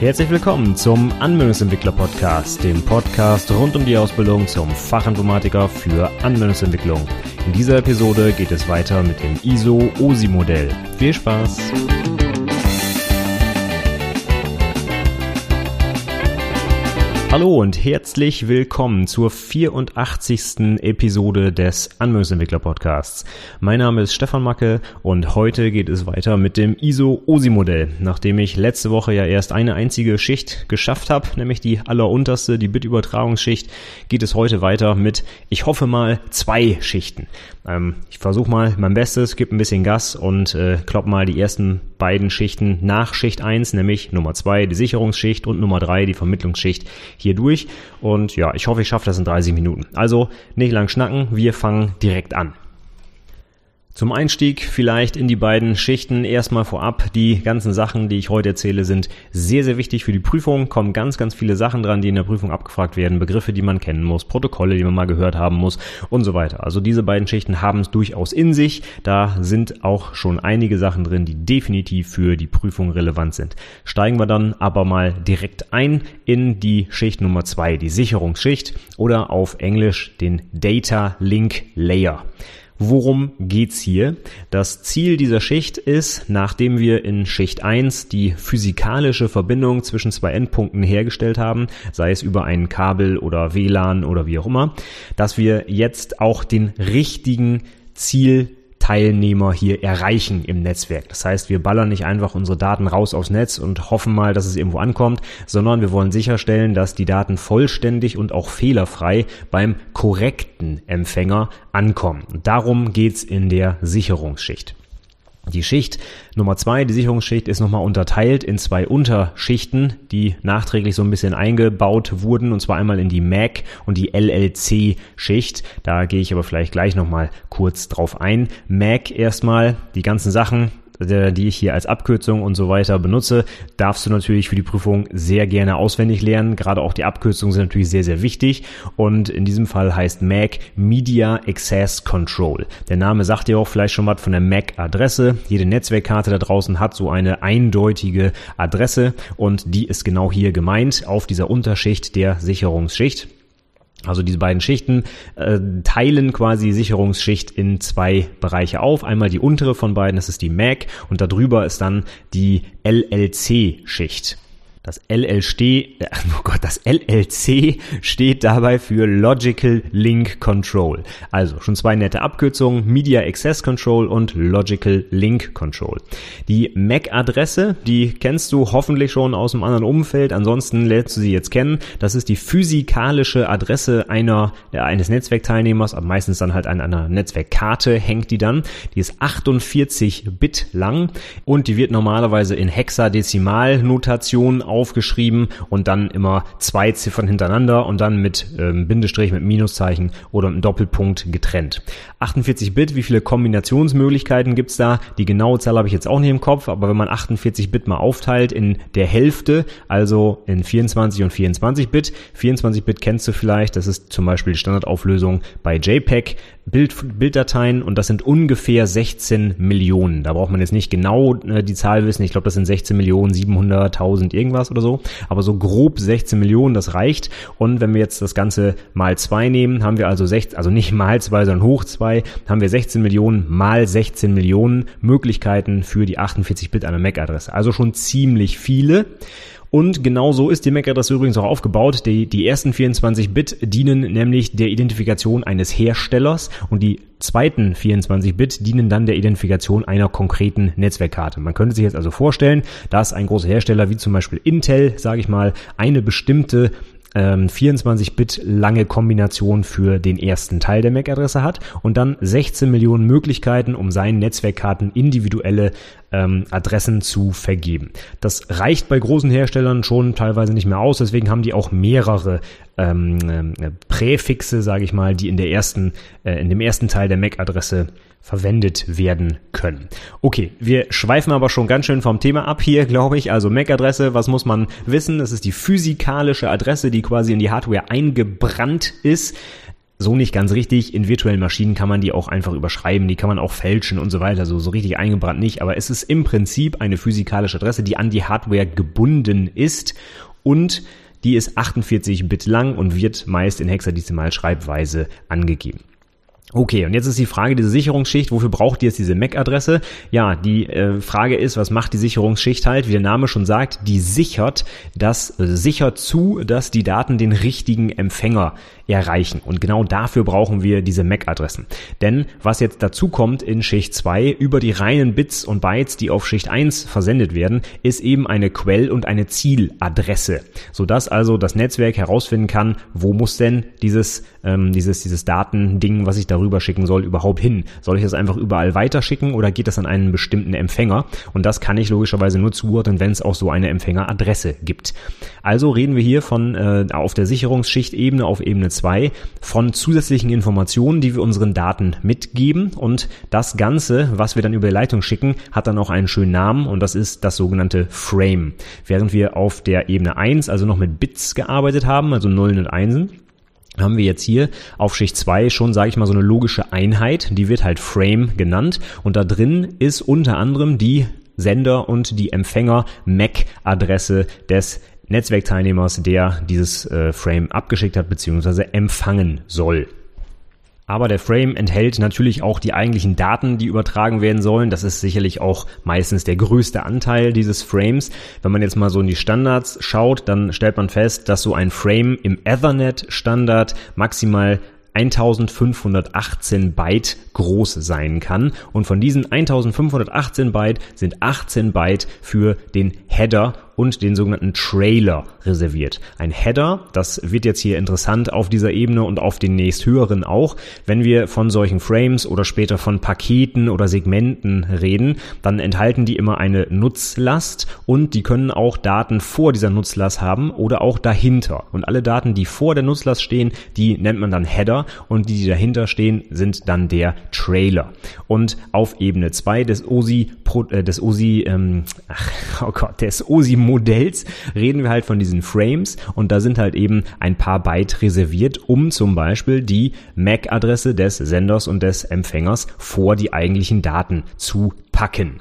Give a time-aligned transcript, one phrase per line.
[0.00, 7.04] Herzlich willkommen zum Anwendungsentwickler Podcast, dem Podcast rund um die Ausbildung zum Fachinformatiker für Anwendungsentwicklung.
[7.46, 10.70] In dieser Episode geht es weiter mit dem ISO OSI Modell.
[10.98, 11.72] Viel Spaß!
[17.30, 20.80] Hallo und herzlich willkommen zur 84.
[20.80, 23.26] Episode des Anwendungsentwickler Podcasts.
[23.60, 27.90] Mein Name ist Stefan Macke und heute geht es weiter mit dem ISO OSI Modell.
[27.98, 32.68] Nachdem ich letzte Woche ja erst eine einzige Schicht geschafft habe, nämlich die allerunterste, die
[32.68, 33.70] Bitübertragungsschicht,
[34.08, 37.26] geht es heute weiter mit, ich hoffe mal, zwei Schichten.
[37.66, 41.38] Ähm, ich versuche mal mein Bestes, gebe ein bisschen Gas und äh, klopp mal die
[41.38, 46.14] ersten beiden Schichten nach Schicht 1, nämlich Nummer 2 die Sicherungsschicht und Nummer 3 die
[46.14, 47.66] Vermittlungsschicht hier durch.
[48.00, 49.86] Und ja, ich hoffe, ich schaffe das in 30 Minuten.
[49.94, 52.54] Also nicht lang schnacken, wir fangen direkt an.
[53.98, 57.12] Zum Einstieg vielleicht in die beiden Schichten erstmal vorab.
[57.14, 60.68] Die ganzen Sachen, die ich heute erzähle, sind sehr, sehr wichtig für die Prüfung.
[60.68, 63.18] Kommen ganz, ganz viele Sachen dran, die in der Prüfung abgefragt werden.
[63.18, 66.62] Begriffe, die man kennen muss, Protokolle, die man mal gehört haben muss und so weiter.
[66.62, 68.84] Also diese beiden Schichten haben es durchaus in sich.
[69.02, 73.56] Da sind auch schon einige Sachen drin, die definitiv für die Prüfung relevant sind.
[73.82, 79.30] Steigen wir dann aber mal direkt ein in die Schicht Nummer zwei, die Sicherungsschicht oder
[79.30, 82.24] auf Englisch den Data Link Layer.
[82.78, 84.16] Worum geht's hier?
[84.50, 90.32] Das Ziel dieser Schicht ist, nachdem wir in Schicht 1 die physikalische Verbindung zwischen zwei
[90.32, 94.74] Endpunkten hergestellt haben, sei es über ein Kabel oder WLAN oder wie auch immer,
[95.16, 97.62] dass wir jetzt auch den richtigen
[97.94, 98.50] Ziel
[98.88, 101.10] Teilnehmer hier erreichen im Netzwerk.
[101.10, 104.46] Das heißt, wir ballern nicht einfach unsere Daten raus aufs Netz und hoffen mal, dass
[104.46, 109.74] es irgendwo ankommt, sondern wir wollen sicherstellen, dass die Daten vollständig und auch fehlerfrei beim
[109.92, 112.22] korrekten Empfänger ankommen.
[112.44, 114.74] darum geht's in der Sicherungsschicht.
[115.52, 115.98] Die Schicht
[116.36, 121.34] Nummer zwei, die Sicherungsschicht, ist nochmal unterteilt in zwei Unterschichten, die nachträglich so ein bisschen
[121.34, 125.62] eingebaut wurden, und zwar einmal in die MAC und die LLC-Schicht.
[125.82, 128.48] Da gehe ich aber vielleicht gleich nochmal kurz drauf ein.
[128.68, 133.44] MAC erstmal, die ganzen Sachen, die ich hier als Abkürzung und so weiter benutze,
[133.76, 136.56] darfst du natürlich für die Prüfung sehr gerne auswendig lernen.
[136.56, 138.64] Gerade auch die Abkürzungen sind natürlich sehr, sehr wichtig.
[138.96, 142.66] Und in diesem Fall heißt MAC Media Access Control.
[142.88, 145.38] Der Name sagt dir auch vielleicht schon was von der MAC-Adresse.
[145.48, 151.06] Jede Netzwerkkarte da draußen hat so eine eindeutige Adresse und die ist genau hier gemeint
[151.06, 153.28] auf dieser Unterschicht der Sicherungsschicht.
[154.06, 155.04] Also diese beiden Schichten
[155.34, 159.02] äh, teilen quasi die Sicherungsschicht in zwei Bereiche auf.
[159.02, 164.38] Einmal die untere von beiden, das ist die MAC und darüber ist dann die LLC-Schicht.
[164.88, 166.02] Das LL steht,
[166.34, 171.02] oh Gott, das LLC steht dabei für Logical Link Control.
[171.30, 175.98] Also schon zwei nette Abkürzungen, Media Access Control und Logical Link Control.
[176.48, 181.32] Die MAC-Adresse, die kennst du hoffentlich schon aus einem anderen Umfeld, ansonsten lernst du sie
[181.32, 181.80] jetzt kennen.
[181.98, 187.98] Das ist die physikalische Adresse einer, ja, eines Netzwerkteilnehmers, meistens dann halt an einer Netzwerkkarte
[187.98, 188.62] hängt die dann.
[188.94, 191.10] Die ist 48 Bit lang
[191.44, 198.22] und die wird normalerweise in Hexadezimalnotation aufgeschrieben und dann immer zwei Ziffern hintereinander und dann
[198.22, 201.82] mit ähm, Bindestrich, mit Minuszeichen oder mit Doppelpunkt getrennt.
[202.20, 205.00] 48 Bit, wie viele Kombinationsmöglichkeiten gibt's da?
[205.18, 207.88] Die genaue Zahl habe ich jetzt auch nicht im Kopf, aber wenn man 48 Bit
[207.88, 213.32] mal aufteilt in der Hälfte, also in 24 und 24 Bit, 24 Bit kennst du
[213.32, 216.36] vielleicht, das ist zum Beispiel die Standardauflösung bei JPEG,
[216.70, 220.22] Bild, Bilddateien und das sind ungefähr 16 Millionen.
[220.22, 222.96] Da braucht man jetzt nicht genau äh, die Zahl wissen, ich glaube, das sind 16
[222.96, 227.30] Millionen 700.000 irgendwas oder so, aber so grob 16 Millionen, das reicht.
[227.58, 230.92] Und wenn wir jetzt das Ganze mal zwei nehmen, haben wir also 16, also nicht
[230.92, 236.18] mal zwei, sondern hoch zwei, haben wir 16 Millionen mal 16 Millionen Möglichkeiten für die
[236.18, 237.52] 48-Bit einer MAC-Adresse.
[237.52, 239.06] Also schon ziemlich viele.
[239.70, 242.06] Und genau so ist die MAC-Adresse übrigens auch aufgebaut.
[242.06, 248.36] Die, die ersten 24 Bit dienen nämlich der Identifikation eines Herstellers und die zweiten 24
[248.36, 251.40] Bit dienen dann der Identifikation einer konkreten Netzwerkkarte.
[251.40, 255.20] Man könnte sich jetzt also vorstellen, dass ein großer Hersteller wie zum Beispiel Intel, sage
[255.20, 256.70] ich mal, eine bestimmte
[257.18, 263.04] 24-Bit ähm, lange Kombination für den ersten Teil der MAC-Adresse hat und dann 16 Millionen
[263.06, 265.72] Möglichkeiten, um seinen Netzwerkkarten individuelle
[266.12, 267.90] ähm, Adressen zu vergeben.
[268.20, 272.40] Das reicht bei großen Herstellern schon teilweise nicht mehr aus, deswegen haben die auch mehrere
[272.76, 275.92] ähm, äh, Präfixe, sage ich mal, die in der ersten,
[276.24, 277.88] äh, in dem ersten Teil der MAC-Adresse
[278.20, 279.88] verwendet werden können.
[280.20, 283.32] Okay, wir schweifen aber schon ganz schön vom Thema ab hier, glaube ich.
[283.32, 285.18] Also MAC-Adresse, was muss man wissen?
[285.18, 289.36] Das ist die physikalische Adresse, die quasi in die Hardware eingebrannt ist
[289.98, 290.94] so nicht ganz richtig.
[290.94, 294.10] In virtuellen Maschinen kann man die auch einfach überschreiben, die kann man auch fälschen und
[294.10, 294.46] so weiter.
[294.46, 295.60] So, so richtig eingebrannt nicht.
[295.60, 299.94] Aber es ist im Prinzip eine physikalische Adresse, die an die Hardware gebunden ist
[300.42, 300.84] und
[301.24, 305.80] die ist 48 Bit lang und wird meist in Hexadezimalschreibweise angegeben.
[306.54, 309.82] Okay, und jetzt ist die Frage, diese Sicherungsschicht, wofür braucht die jetzt diese MAC-Adresse?
[310.10, 312.88] Ja, die äh, Frage ist, was macht die Sicherungsschicht halt?
[312.88, 314.64] Wie der Name schon sagt, die sichert
[314.94, 318.54] das, äh, sichert zu, dass die Daten den richtigen Empfänger
[318.88, 319.42] erreichen.
[319.44, 321.66] Und genau dafür brauchen wir diese MAC-Adressen.
[322.00, 326.10] Denn was jetzt dazu kommt in Schicht 2 über die reinen Bits und Bytes, die
[326.10, 330.40] auf Schicht 1 versendet werden, ist eben eine Quell- und eine Zieladresse,
[330.72, 336.16] sodass also das Netzwerk herausfinden kann, wo muss denn dieses, ähm, dieses, dieses Datending, was
[336.16, 337.64] ich da darüber schicken soll, überhaupt hin?
[337.80, 341.06] Soll ich das einfach überall weiterschicken oder geht das an einen bestimmten Empfänger?
[341.34, 344.94] Und das kann ich logischerweise nur zuordnen, wenn es auch so eine Empfängeradresse gibt.
[345.42, 351.00] Also reden wir hier von äh, auf der Sicherungsschichtebene, auf Ebene 2, von zusätzlichen Informationen,
[351.00, 352.72] die wir unseren Daten mitgeben.
[352.74, 356.32] Und das Ganze, was wir dann über die Leitung schicken, hat dann auch einen schönen
[356.32, 358.54] Namen und das ist das sogenannte Frame.
[358.86, 362.66] Während wir auf der Ebene 1, also noch mit Bits gearbeitet haben, also Nullen und
[362.66, 363.10] Einsen,
[363.78, 367.28] haben wir jetzt hier auf Schicht 2 schon, sage ich mal, so eine logische Einheit,
[367.32, 372.32] die wird halt Frame genannt und da drin ist unter anderem die Sender und die
[372.32, 378.66] Empfänger MAC-Adresse des Netzwerkteilnehmers, der dieses äh, Frame abgeschickt hat bzw.
[378.72, 379.88] empfangen soll.
[380.88, 384.70] Aber der Frame enthält natürlich auch die eigentlichen Daten, die übertragen werden sollen.
[384.70, 388.10] Das ist sicherlich auch meistens der größte Anteil dieses Frames.
[388.40, 391.52] Wenn man jetzt mal so in die Standards schaut, dann stellt man fest, dass so
[391.54, 394.60] ein Frame im Ethernet Standard maximal
[394.94, 398.52] 1518 Byte groß sein kann.
[398.72, 405.22] Und von diesen 1518 Byte sind 18 Byte für den Header und den sogenannten Trailer
[405.44, 406.00] reserviert.
[406.18, 410.56] Ein Header, das wird jetzt hier interessant auf dieser Ebene und auf den nächsthöheren auch.
[410.84, 416.16] Wenn wir von solchen Frames oder später von Paketen oder Segmenten reden, dann enthalten die
[416.16, 421.64] immer eine Nutzlast und die können auch Daten vor dieser Nutzlast haben oder auch dahinter.
[421.70, 425.36] Und alle Daten, die vor der Nutzlast stehen, die nennt man dann Header und die,
[425.36, 427.92] die dahinter stehen, sind dann der Trailer.
[428.26, 430.32] Und auf Ebene 2 des OSI,
[430.70, 434.24] äh, des OSI, ähm, ach, oh Gott, des OSI Modells
[434.54, 438.58] reden wir halt von diesen Frames und da sind halt eben ein paar Byte reserviert,
[438.68, 444.72] um zum Beispiel die MAC-Adresse des Senders und des Empfängers vor die eigentlichen Daten zu
[444.90, 445.40] packen.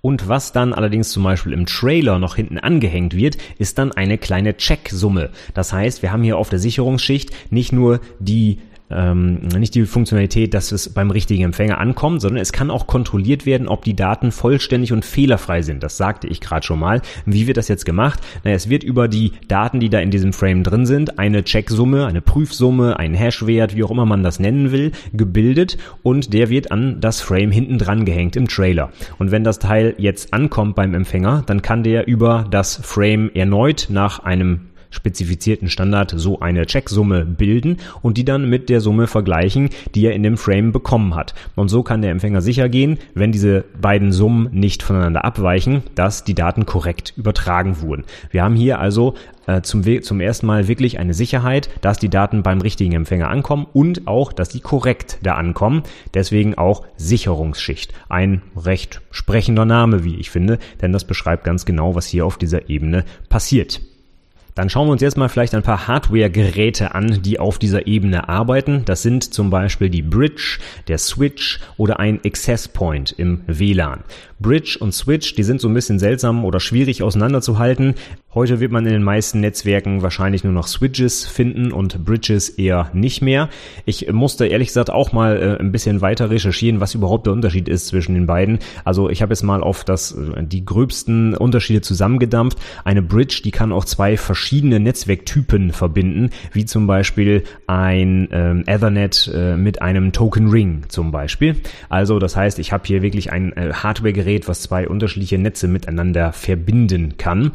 [0.00, 4.18] Und was dann allerdings zum Beispiel im Trailer noch hinten angehängt wird, ist dann eine
[4.18, 5.30] kleine Checksumme.
[5.52, 8.60] Das heißt, wir haben hier auf der Sicherungsschicht nicht nur die
[8.90, 13.46] ähm, nicht die Funktionalität, dass es beim richtigen Empfänger ankommt, sondern es kann auch kontrolliert
[13.46, 15.82] werden, ob die Daten vollständig und fehlerfrei sind.
[15.82, 17.02] Das sagte ich gerade schon mal.
[17.24, 18.20] Wie wird das jetzt gemacht?
[18.44, 22.06] Naja, es wird über die Daten, die da in diesem Frame drin sind, eine Checksumme,
[22.06, 26.70] eine Prüfsumme, ein Hashwert, wie auch immer man das nennen will, gebildet und der wird
[26.70, 28.92] an das Frame hinten dran gehängt im Trailer.
[29.18, 33.88] Und wenn das Teil jetzt ankommt beim Empfänger, dann kann der über das Frame erneut
[33.90, 34.60] nach einem
[34.90, 40.14] spezifizierten Standard so eine Checksumme bilden und die dann mit der Summe vergleichen, die er
[40.14, 41.34] in dem Frame bekommen hat.
[41.54, 46.24] Und so kann der Empfänger sicher gehen, wenn diese beiden Summen nicht voneinander abweichen, dass
[46.24, 48.04] die Daten korrekt übertragen wurden.
[48.30, 49.14] Wir haben hier also
[49.46, 53.66] äh, zum, zum ersten Mal wirklich eine Sicherheit, dass die Daten beim richtigen Empfänger ankommen
[53.72, 55.82] und auch, dass die korrekt da ankommen.
[56.14, 57.92] Deswegen auch Sicherungsschicht.
[58.08, 62.38] Ein recht sprechender Name, wie ich finde, denn das beschreibt ganz genau, was hier auf
[62.38, 63.80] dieser Ebene passiert.
[64.56, 68.30] Dann schauen wir uns jetzt mal vielleicht ein paar Hardware-Geräte an, die auf dieser Ebene
[68.30, 68.86] arbeiten.
[68.86, 70.58] Das sind zum Beispiel die Bridge,
[70.88, 74.02] der Switch oder ein Access Point im WLAN.
[74.38, 77.94] Bridge und Switch, die sind so ein bisschen seltsam oder schwierig auseinanderzuhalten.
[78.34, 82.90] Heute wird man in den meisten Netzwerken wahrscheinlich nur noch Switches finden und Bridges eher
[82.92, 83.48] nicht mehr.
[83.86, 87.66] Ich musste ehrlich gesagt auch mal äh, ein bisschen weiter recherchieren, was überhaupt der Unterschied
[87.66, 88.58] ist zwischen den beiden.
[88.84, 92.58] Also ich habe jetzt mal auf das, äh, die gröbsten Unterschiede zusammengedampft.
[92.84, 99.30] Eine Bridge, die kann auch zwei verschiedene Netzwerktypen verbinden, wie zum Beispiel ein ähm, Ethernet
[99.34, 101.56] äh, mit einem Token Ring zum Beispiel.
[101.88, 103.72] Also das heißt, ich habe hier wirklich ein äh,
[104.26, 107.52] Hardware-Gerät, was zwei unterschiedliche Netze miteinander verbinden kann.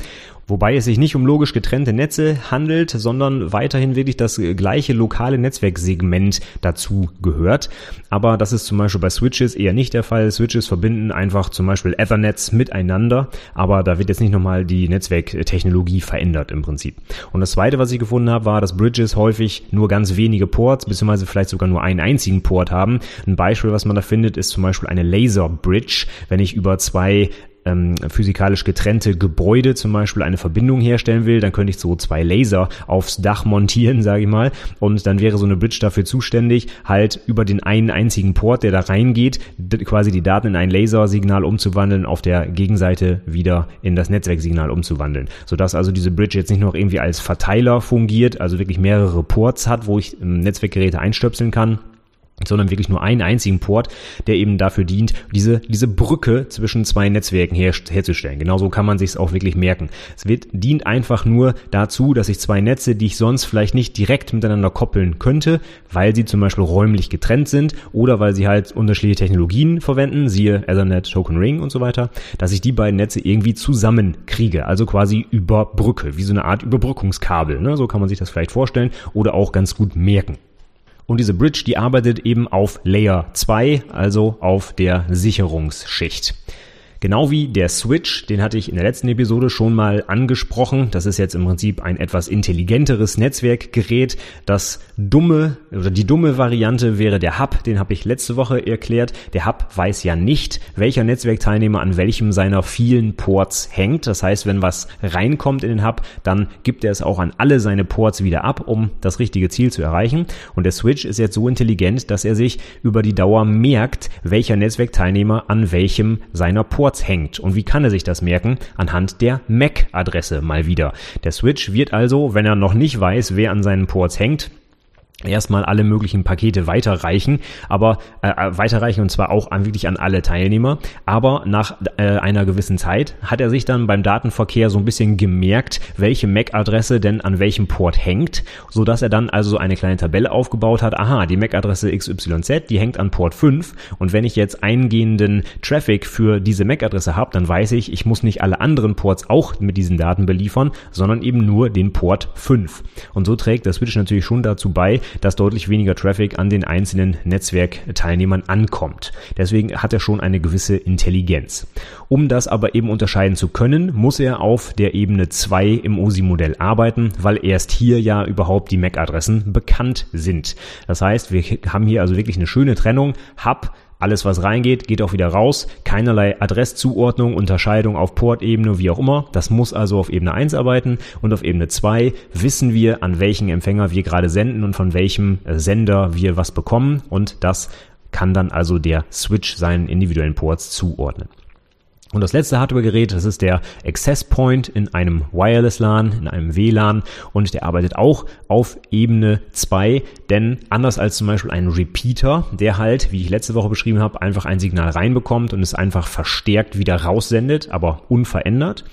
[0.51, 5.37] Wobei es sich nicht um logisch getrennte Netze handelt, sondern weiterhin wirklich das gleiche lokale
[5.37, 7.69] Netzwerksegment dazu gehört.
[8.09, 10.29] Aber das ist zum Beispiel bei Switches eher nicht der Fall.
[10.29, 16.01] Switches verbinden einfach zum Beispiel Ethernets miteinander, aber da wird jetzt nicht nochmal die Netzwerktechnologie
[16.01, 16.97] verändert im Prinzip.
[17.31, 20.85] Und das zweite, was ich gefunden habe, war, dass Bridges häufig nur ganz wenige Ports,
[20.85, 22.99] beziehungsweise vielleicht sogar nur einen einzigen Port haben.
[23.25, 26.07] Ein Beispiel, was man da findet, ist zum Beispiel eine Laser Bridge.
[26.27, 27.29] Wenn ich über zwei
[27.65, 32.23] ähm, physikalisch getrennte Gebäude zum Beispiel eine Verbindung herstellen will, dann könnte ich so zwei
[32.23, 36.67] Laser aufs Dach montieren, sage ich mal, und dann wäre so eine Bridge dafür zuständig,
[36.85, 39.39] halt über den einen einzigen Port, der da reingeht,
[39.85, 45.27] quasi die Daten in ein Lasersignal umzuwandeln, auf der Gegenseite wieder in das Netzwerksignal umzuwandeln,
[45.45, 49.67] sodass also diese Bridge jetzt nicht noch irgendwie als Verteiler fungiert, also wirklich mehrere Ports
[49.67, 51.79] hat, wo ich Netzwerkgeräte einstöpseln kann,
[52.47, 53.89] sondern wirklich nur einen einzigen Port,
[54.27, 58.39] der eben dafür dient, diese, diese Brücke zwischen zwei Netzwerken her, herzustellen.
[58.39, 59.89] Genauso kann man sich es auch wirklich merken.
[60.15, 63.97] Es wird, dient einfach nur dazu, dass ich zwei Netze, die ich sonst vielleicht nicht
[63.97, 68.71] direkt miteinander koppeln könnte, weil sie zum Beispiel räumlich getrennt sind oder weil sie halt
[68.71, 73.19] unterschiedliche Technologien verwenden, siehe Ethernet, Token Ring und so weiter, dass ich die beiden Netze
[73.19, 77.59] irgendwie zusammenkriege, also quasi über Brücke, wie so eine Art Überbrückungskabel.
[77.59, 77.77] Ne?
[77.77, 80.37] So kann man sich das vielleicht vorstellen oder auch ganz gut merken.
[81.05, 86.35] Und diese Bridge, die arbeitet eben auf Layer 2, also auf der Sicherungsschicht.
[87.01, 90.89] Genau wie der Switch, den hatte ich in der letzten Episode schon mal angesprochen.
[90.91, 94.17] Das ist jetzt im Prinzip ein etwas intelligenteres Netzwerkgerät.
[94.45, 99.13] Das dumme oder die dumme Variante wäre der Hub, den habe ich letzte Woche erklärt.
[99.33, 104.05] Der Hub weiß ja nicht, welcher Netzwerkteilnehmer an welchem seiner vielen Ports hängt.
[104.05, 107.59] Das heißt, wenn was reinkommt in den Hub, dann gibt er es auch an alle
[107.59, 110.27] seine Ports wieder ab, um das richtige Ziel zu erreichen.
[110.53, 114.55] Und der Switch ist jetzt so intelligent, dass er sich über die Dauer merkt, welcher
[114.55, 117.39] Netzwerkteilnehmer an welchem seiner Ports Ports hängt.
[117.39, 118.57] Und wie kann er sich das merken?
[118.75, 120.91] Anhand der MAC-Adresse mal wieder.
[121.23, 124.51] Der Switch wird also, wenn er noch nicht weiß, wer an seinen Ports hängt,
[125.25, 129.97] erstmal alle möglichen Pakete weiterreichen, aber äh, äh, weiterreichen und zwar auch an, wirklich an
[129.97, 130.79] alle Teilnehmer.
[131.05, 135.17] Aber nach äh, einer gewissen Zeit hat er sich dann beim Datenverkehr so ein bisschen
[135.17, 139.97] gemerkt, welche MAC-Adresse denn an welchem Port hängt, so dass er dann also eine kleine
[139.97, 140.97] Tabelle aufgebaut hat.
[140.97, 146.05] Aha, die MAC-Adresse XYZ, die hängt an Port 5 und wenn ich jetzt eingehenden Traffic
[146.05, 149.77] für diese MAC-Adresse habe, dann weiß ich, ich muss nicht alle anderen Ports auch mit
[149.77, 152.83] diesen Daten beliefern, sondern eben nur den Port 5.
[153.13, 156.63] Und so trägt der Switch natürlich schon dazu bei, dass deutlich weniger Traffic an den
[156.63, 159.11] einzelnen Netzwerkteilnehmern ankommt.
[159.37, 161.67] Deswegen hat er schon eine gewisse Intelligenz.
[162.07, 166.55] Um das aber eben unterscheiden zu können, muss er auf der Ebene 2 im OSI-Modell
[166.59, 170.55] arbeiten, weil erst hier ja überhaupt die MAC-Adressen bekannt sind.
[170.87, 173.13] Das heißt, wir haben hier also wirklich eine schöne Trennung.
[173.43, 175.67] Hub alles, was reingeht, geht auch wieder raus.
[175.83, 179.27] Keinerlei Adresszuordnung, Unterscheidung auf Portebene, wie auch immer.
[179.31, 180.97] Das muss also auf Ebene 1 arbeiten.
[181.21, 185.39] Und auf Ebene 2 wissen wir, an welchen Empfänger wir gerade senden und von welchem
[185.45, 187.03] äh, Sender wir was bekommen.
[187.09, 187.69] Und das
[188.11, 191.29] kann dann also der Switch seinen individuellen Ports zuordnen.
[192.13, 196.55] Und das letzte Hardware-Gerät, das ist der Access Point in einem Wireless LAN, in einem
[196.55, 202.47] WLAN und der arbeitet auch auf Ebene 2, denn anders als zum Beispiel ein Repeater,
[202.51, 206.07] der halt, wie ich letzte Woche beschrieben habe, einfach ein Signal reinbekommt und es einfach
[206.07, 208.83] verstärkt wieder raussendet, aber unverändert,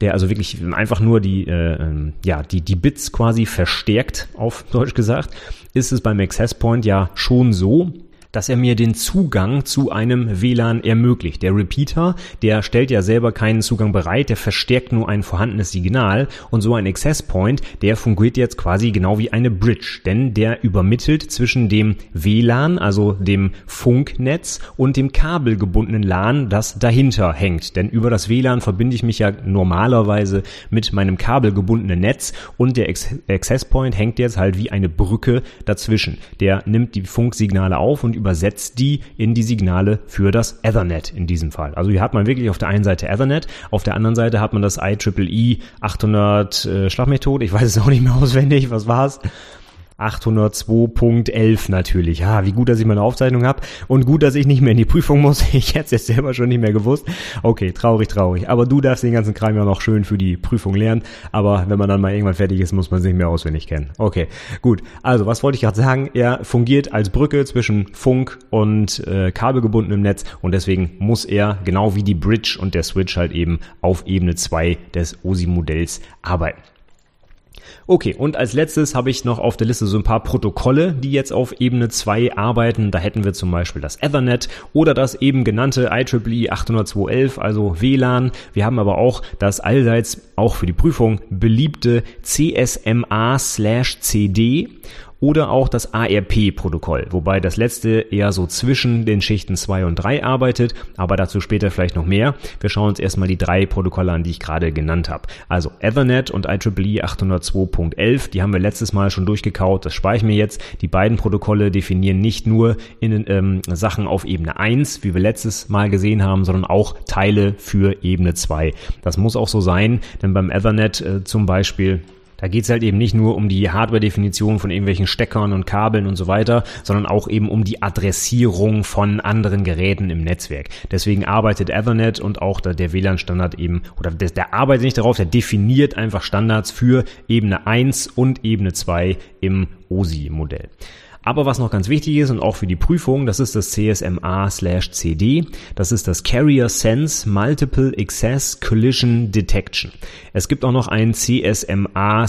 [0.00, 4.64] der also wirklich einfach nur die, äh, ähm, ja, die, die Bits quasi verstärkt, auf
[4.72, 5.30] Deutsch gesagt,
[5.74, 7.92] ist es beim Access Point ja schon so,
[8.34, 11.42] dass er mir den Zugang zu einem WLAN ermöglicht.
[11.42, 16.26] Der Repeater, der stellt ja selber keinen Zugang bereit, der verstärkt nur ein vorhandenes Signal
[16.50, 20.64] und so ein Access Point, der fungiert jetzt quasi genau wie eine Bridge, denn der
[20.64, 27.76] übermittelt zwischen dem WLAN, also dem Funknetz und dem kabelgebundenen LAN, das dahinter hängt.
[27.76, 32.88] Denn über das WLAN verbinde ich mich ja normalerweise mit meinem kabelgebundenen Netz und der
[32.88, 36.18] Access Point hängt jetzt halt wie eine Brücke dazwischen.
[36.40, 41.26] Der nimmt die Funksignale auf und übersetzt die in die Signale für das Ethernet in
[41.26, 41.74] diesem Fall.
[41.74, 44.54] Also hier hat man wirklich auf der einen Seite Ethernet, auf der anderen Seite hat
[44.54, 49.20] man das IEEE 800 äh, Schlagmethode, ich weiß es auch nicht mehr auswendig, was war's?
[49.98, 52.20] 802.11 natürlich.
[52.20, 54.76] Ja, wie gut, dass ich meine Aufzeichnung habe und gut, dass ich nicht mehr in
[54.76, 55.44] die Prüfung muss.
[55.54, 57.06] Ich hätte es jetzt selber schon nicht mehr gewusst.
[57.42, 58.48] Okay, traurig, traurig.
[58.48, 61.02] Aber du darfst den ganzen Kram ja noch schön für die Prüfung lernen.
[61.30, 63.90] Aber wenn man dann mal irgendwann fertig ist, muss man es nicht mehr auswendig kennen.
[63.98, 64.26] Okay,
[64.62, 64.82] gut.
[65.02, 66.10] Also, was wollte ich gerade sagen?
[66.12, 71.94] Er fungiert als Brücke zwischen Funk und äh, kabelgebundenem Netz und deswegen muss er genau
[71.94, 76.60] wie die Bridge und der Switch halt eben auf Ebene 2 des OSI-Modells arbeiten.
[77.86, 81.12] Okay, und als letztes habe ich noch auf der Liste so ein paar Protokolle, die
[81.12, 82.90] jetzt auf Ebene 2 arbeiten.
[82.90, 88.32] Da hätten wir zum Beispiel das Ethernet oder das eben genannte IEEE 802.11, also WLAN.
[88.52, 93.04] Wir haben aber auch das allseits auch für die Prüfung beliebte CSMA/CD
[95.24, 100.22] oder auch das ARP-Protokoll, wobei das letzte eher so zwischen den Schichten 2 und 3
[100.22, 102.34] arbeitet, aber dazu später vielleicht noch mehr.
[102.60, 105.22] Wir schauen uns erstmal die drei Protokolle an, die ich gerade genannt habe.
[105.48, 110.22] Also Ethernet und IEEE 802.11, die haben wir letztes Mal schon durchgekaut, das spare ich
[110.22, 110.60] mir jetzt.
[110.82, 115.70] Die beiden Protokolle definieren nicht nur in ähm, Sachen auf Ebene 1, wie wir letztes
[115.70, 118.74] Mal gesehen haben, sondern auch Teile für Ebene 2.
[119.00, 122.02] Das muss auch so sein, denn beim Ethernet äh, zum Beispiel
[122.44, 126.06] da geht es halt eben nicht nur um die Hardware-Definition von irgendwelchen Steckern und Kabeln
[126.06, 130.68] und so weiter, sondern auch eben um die Adressierung von anderen Geräten im Netzwerk.
[130.90, 135.24] Deswegen arbeitet Ethernet und auch der WLAN-Standard eben, oder der, der arbeitet nicht darauf, der
[135.24, 140.68] definiert einfach Standards für Ebene 1 und Ebene 2 im OSI-Modell.
[141.24, 145.46] Aber was noch ganz wichtig ist und auch für die Prüfung, das ist das CSMA/CD.
[145.74, 149.90] Das ist das Carrier Sense Multiple Access Collision Detection.
[150.34, 152.26] Es gibt auch noch ein CSMA/CA,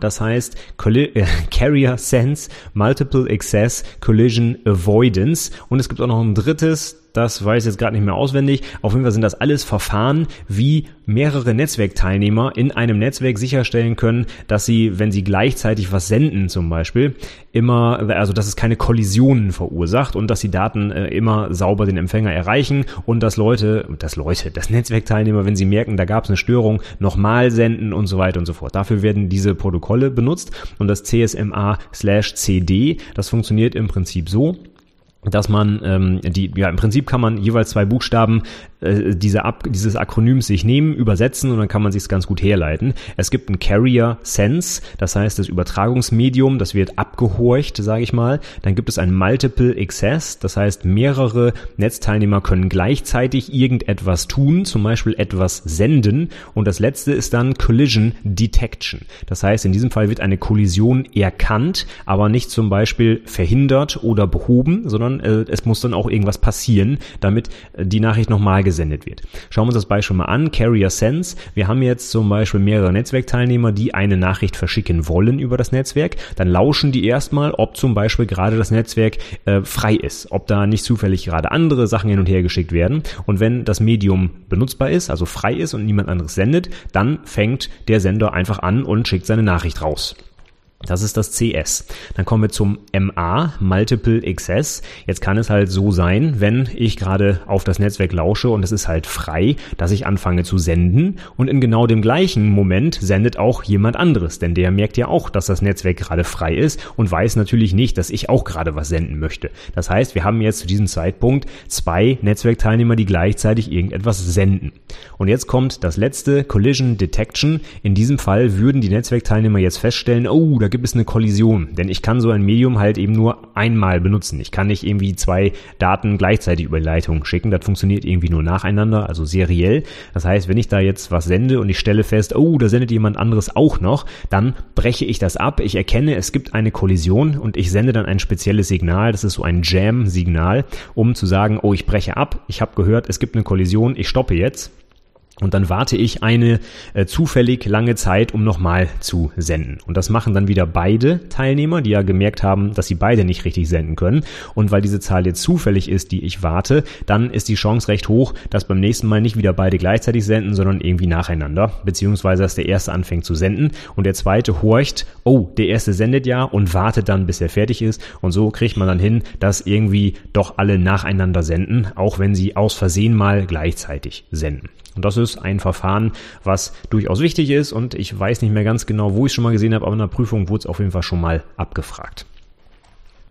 [0.00, 0.56] das heißt
[0.86, 5.52] äh, Carrier Sense Multiple Access Collision Avoidance.
[5.68, 8.62] Und es gibt auch noch ein drittes, das weiß ich jetzt gerade nicht mehr auswendig.
[8.82, 14.26] Auf jeden Fall sind das alles Verfahren, wie mehrere Netzwerkteilnehmer in einem Netzwerk sicherstellen können,
[14.46, 17.16] dass sie, wenn sie gleichzeitig was senden zum Beispiel,
[17.52, 21.96] immer, also dass es keine Kollisionen verursacht und dass die Daten äh, immer sauber den
[21.96, 26.30] Empfänger erreichen und dass Leute, dass Leute, dass Netzwerkteilnehmer, wenn sie merken, da gab es
[26.30, 28.74] eine Störung, nochmal senden und so weiter und so fort.
[28.74, 34.56] Dafür werden diese Protokolle benutzt und das CSMA/CD, das funktioniert im Prinzip so,
[35.22, 38.42] dass man ähm, die ja im Prinzip kann man jeweils zwei Buchstaben
[38.80, 42.42] äh, diese Ab dieses Akronyms sich nehmen, übersetzen und dann kann man sich ganz gut
[42.42, 42.94] herleiten.
[43.16, 48.40] Es gibt ein Carrier Sense, das heißt das Übertragungsmedium, das wird abgehorcht, sage ich mal.
[48.62, 54.82] Dann gibt es ein Multiple Access, das heißt mehrere Netzteilnehmer können gleichzeitig irgendetwas tun, zum
[54.82, 56.30] Beispiel etwas senden.
[56.54, 59.02] Und das letzte ist dann Collision Detection.
[59.26, 64.26] Das heißt, in diesem Fall wird eine Kollision erkannt, aber nicht zum Beispiel verhindert oder
[64.26, 68.62] behoben, sondern sondern äh, es muss dann auch irgendwas passieren, damit äh, die Nachricht nochmal
[68.70, 69.22] gesendet wird.
[69.50, 70.52] Schauen wir uns das Beispiel mal an.
[70.52, 71.36] Carrier Sense.
[71.54, 76.14] Wir haben jetzt zum Beispiel mehrere Netzwerkteilnehmer, die eine Nachricht verschicken wollen über das Netzwerk.
[76.36, 80.68] Dann lauschen die erstmal, ob zum Beispiel gerade das Netzwerk äh, frei ist, ob da
[80.68, 83.02] nicht zufällig gerade andere Sachen hin und her geschickt werden.
[83.26, 87.70] Und wenn das Medium benutzbar ist, also frei ist und niemand anderes sendet, dann fängt
[87.88, 90.14] der Sender einfach an und schickt seine Nachricht raus.
[90.86, 91.84] Das ist das CS.
[92.14, 94.80] Dann kommen wir zum MA, Multiple Access.
[95.06, 98.72] Jetzt kann es halt so sein, wenn ich gerade auf das Netzwerk lausche und es
[98.72, 103.38] ist halt frei, dass ich anfange zu senden und in genau dem gleichen Moment sendet
[103.38, 107.10] auch jemand anderes, denn der merkt ja auch, dass das Netzwerk gerade frei ist und
[107.10, 109.50] weiß natürlich nicht, dass ich auch gerade was senden möchte.
[109.74, 114.72] Das heißt, wir haben jetzt zu diesem Zeitpunkt zwei Netzwerkteilnehmer, die gleichzeitig irgendetwas senden.
[115.18, 117.60] Und jetzt kommt das letzte Collision Detection.
[117.82, 121.74] In diesem Fall würden die Netzwerkteilnehmer jetzt feststellen, oh, da gibt es eine Kollision.
[121.74, 124.40] Denn ich kann so ein Medium halt eben nur einmal benutzen.
[124.40, 127.50] Ich kann nicht irgendwie zwei Daten gleichzeitig über die Leitung schicken.
[127.50, 129.82] Das funktioniert irgendwie nur nacheinander, also seriell.
[130.14, 132.90] Das heißt, wenn ich da jetzt was sende und ich stelle fest, oh, da sendet
[132.90, 135.60] jemand anderes auch noch, dann breche ich das ab.
[135.60, 139.12] Ich erkenne, es gibt eine Kollision und ich sende dann ein spezielles Signal.
[139.12, 142.44] Das ist so ein Jam-Signal, um zu sagen, oh, ich breche ab.
[142.48, 143.94] Ich habe gehört, es gibt eine Kollision.
[143.96, 144.72] Ich stoppe jetzt.
[145.40, 146.60] Und dann warte ich eine
[146.94, 149.78] äh, zufällig lange Zeit, um nochmal zu senden.
[149.86, 153.44] Und das machen dann wieder beide Teilnehmer, die ja gemerkt haben, dass sie beide nicht
[153.44, 154.24] richtig senden können.
[154.54, 158.08] Und weil diese Zahl jetzt zufällig ist, die ich warte, dann ist die Chance recht
[158.08, 161.72] hoch, dass beim nächsten Mal nicht wieder beide gleichzeitig senden, sondern irgendwie nacheinander.
[161.84, 166.26] Beziehungsweise, dass der erste anfängt zu senden und der zweite horcht, oh, der erste sendet
[166.26, 168.02] ja und wartet dann, bis er fertig ist.
[168.20, 172.56] Und so kriegt man dann hin, dass irgendwie doch alle nacheinander senden, auch wenn sie
[172.56, 174.68] aus Versehen mal gleichzeitig senden.
[174.96, 176.12] Und das ist ein Verfahren,
[176.44, 179.44] was durchaus wichtig ist und ich weiß nicht mehr ganz genau, wo ich es schon
[179.44, 182.26] mal gesehen habe, aber in der Prüfung wurde es auf jeden Fall schon mal abgefragt.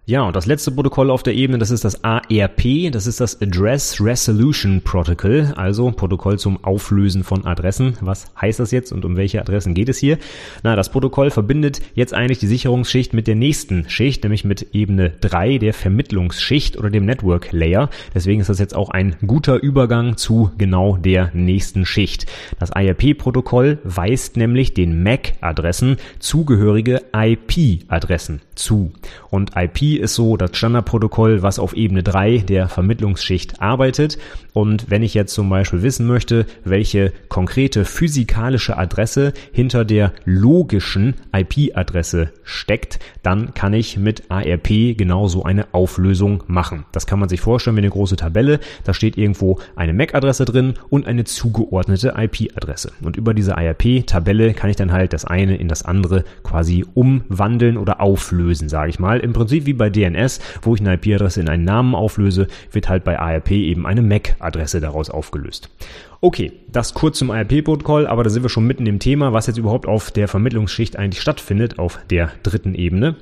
[0.09, 3.39] Ja, und das letzte Protokoll auf der Ebene, das ist das ARP, das ist das
[3.43, 7.95] Address Resolution Protocol, also Protokoll zum Auflösen von Adressen.
[8.01, 10.17] Was heißt das jetzt und um welche Adressen geht es hier?
[10.63, 15.11] Na, das Protokoll verbindet jetzt eigentlich die Sicherungsschicht mit der nächsten Schicht, nämlich mit Ebene
[15.21, 17.91] 3, der Vermittlungsschicht oder dem Network Layer.
[18.15, 22.25] Deswegen ist das jetzt auch ein guter Übergang zu genau der nächsten Schicht.
[22.57, 28.91] Das IRP-Protokoll weist nämlich den MAC-Adressen zugehörige IP-Adressen zu.
[29.29, 34.17] Und IP ist so das Standardprotokoll, was auf Ebene 3 der Vermittlungsschicht arbeitet.
[34.53, 41.15] Und wenn ich jetzt zum Beispiel wissen möchte, welche konkrete physikalische Adresse hinter der logischen
[41.33, 46.85] IP-Adresse steckt, dann kann ich mit ARP genauso eine Auflösung machen.
[46.91, 48.59] Das kann man sich vorstellen wie eine große Tabelle.
[48.83, 52.91] Da steht irgendwo eine MAC-Adresse drin und eine zugeordnete IP-Adresse.
[53.01, 57.77] Und über diese ARP-Tabelle kann ich dann halt das eine in das andere quasi umwandeln
[57.77, 59.19] oder auflösen, sage ich mal.
[59.19, 63.03] Im Prinzip wie bei DNS, wo ich eine IP-Adresse in einen Namen auflöse, wird halt
[63.03, 65.69] bei ARP eben eine MAC-Adresse daraus aufgelöst.
[66.21, 69.57] Okay, das kurz zum ARP-Protokoll, aber da sind wir schon mitten im Thema, was jetzt
[69.57, 73.15] überhaupt auf der Vermittlungsschicht eigentlich stattfindet, auf der dritten Ebene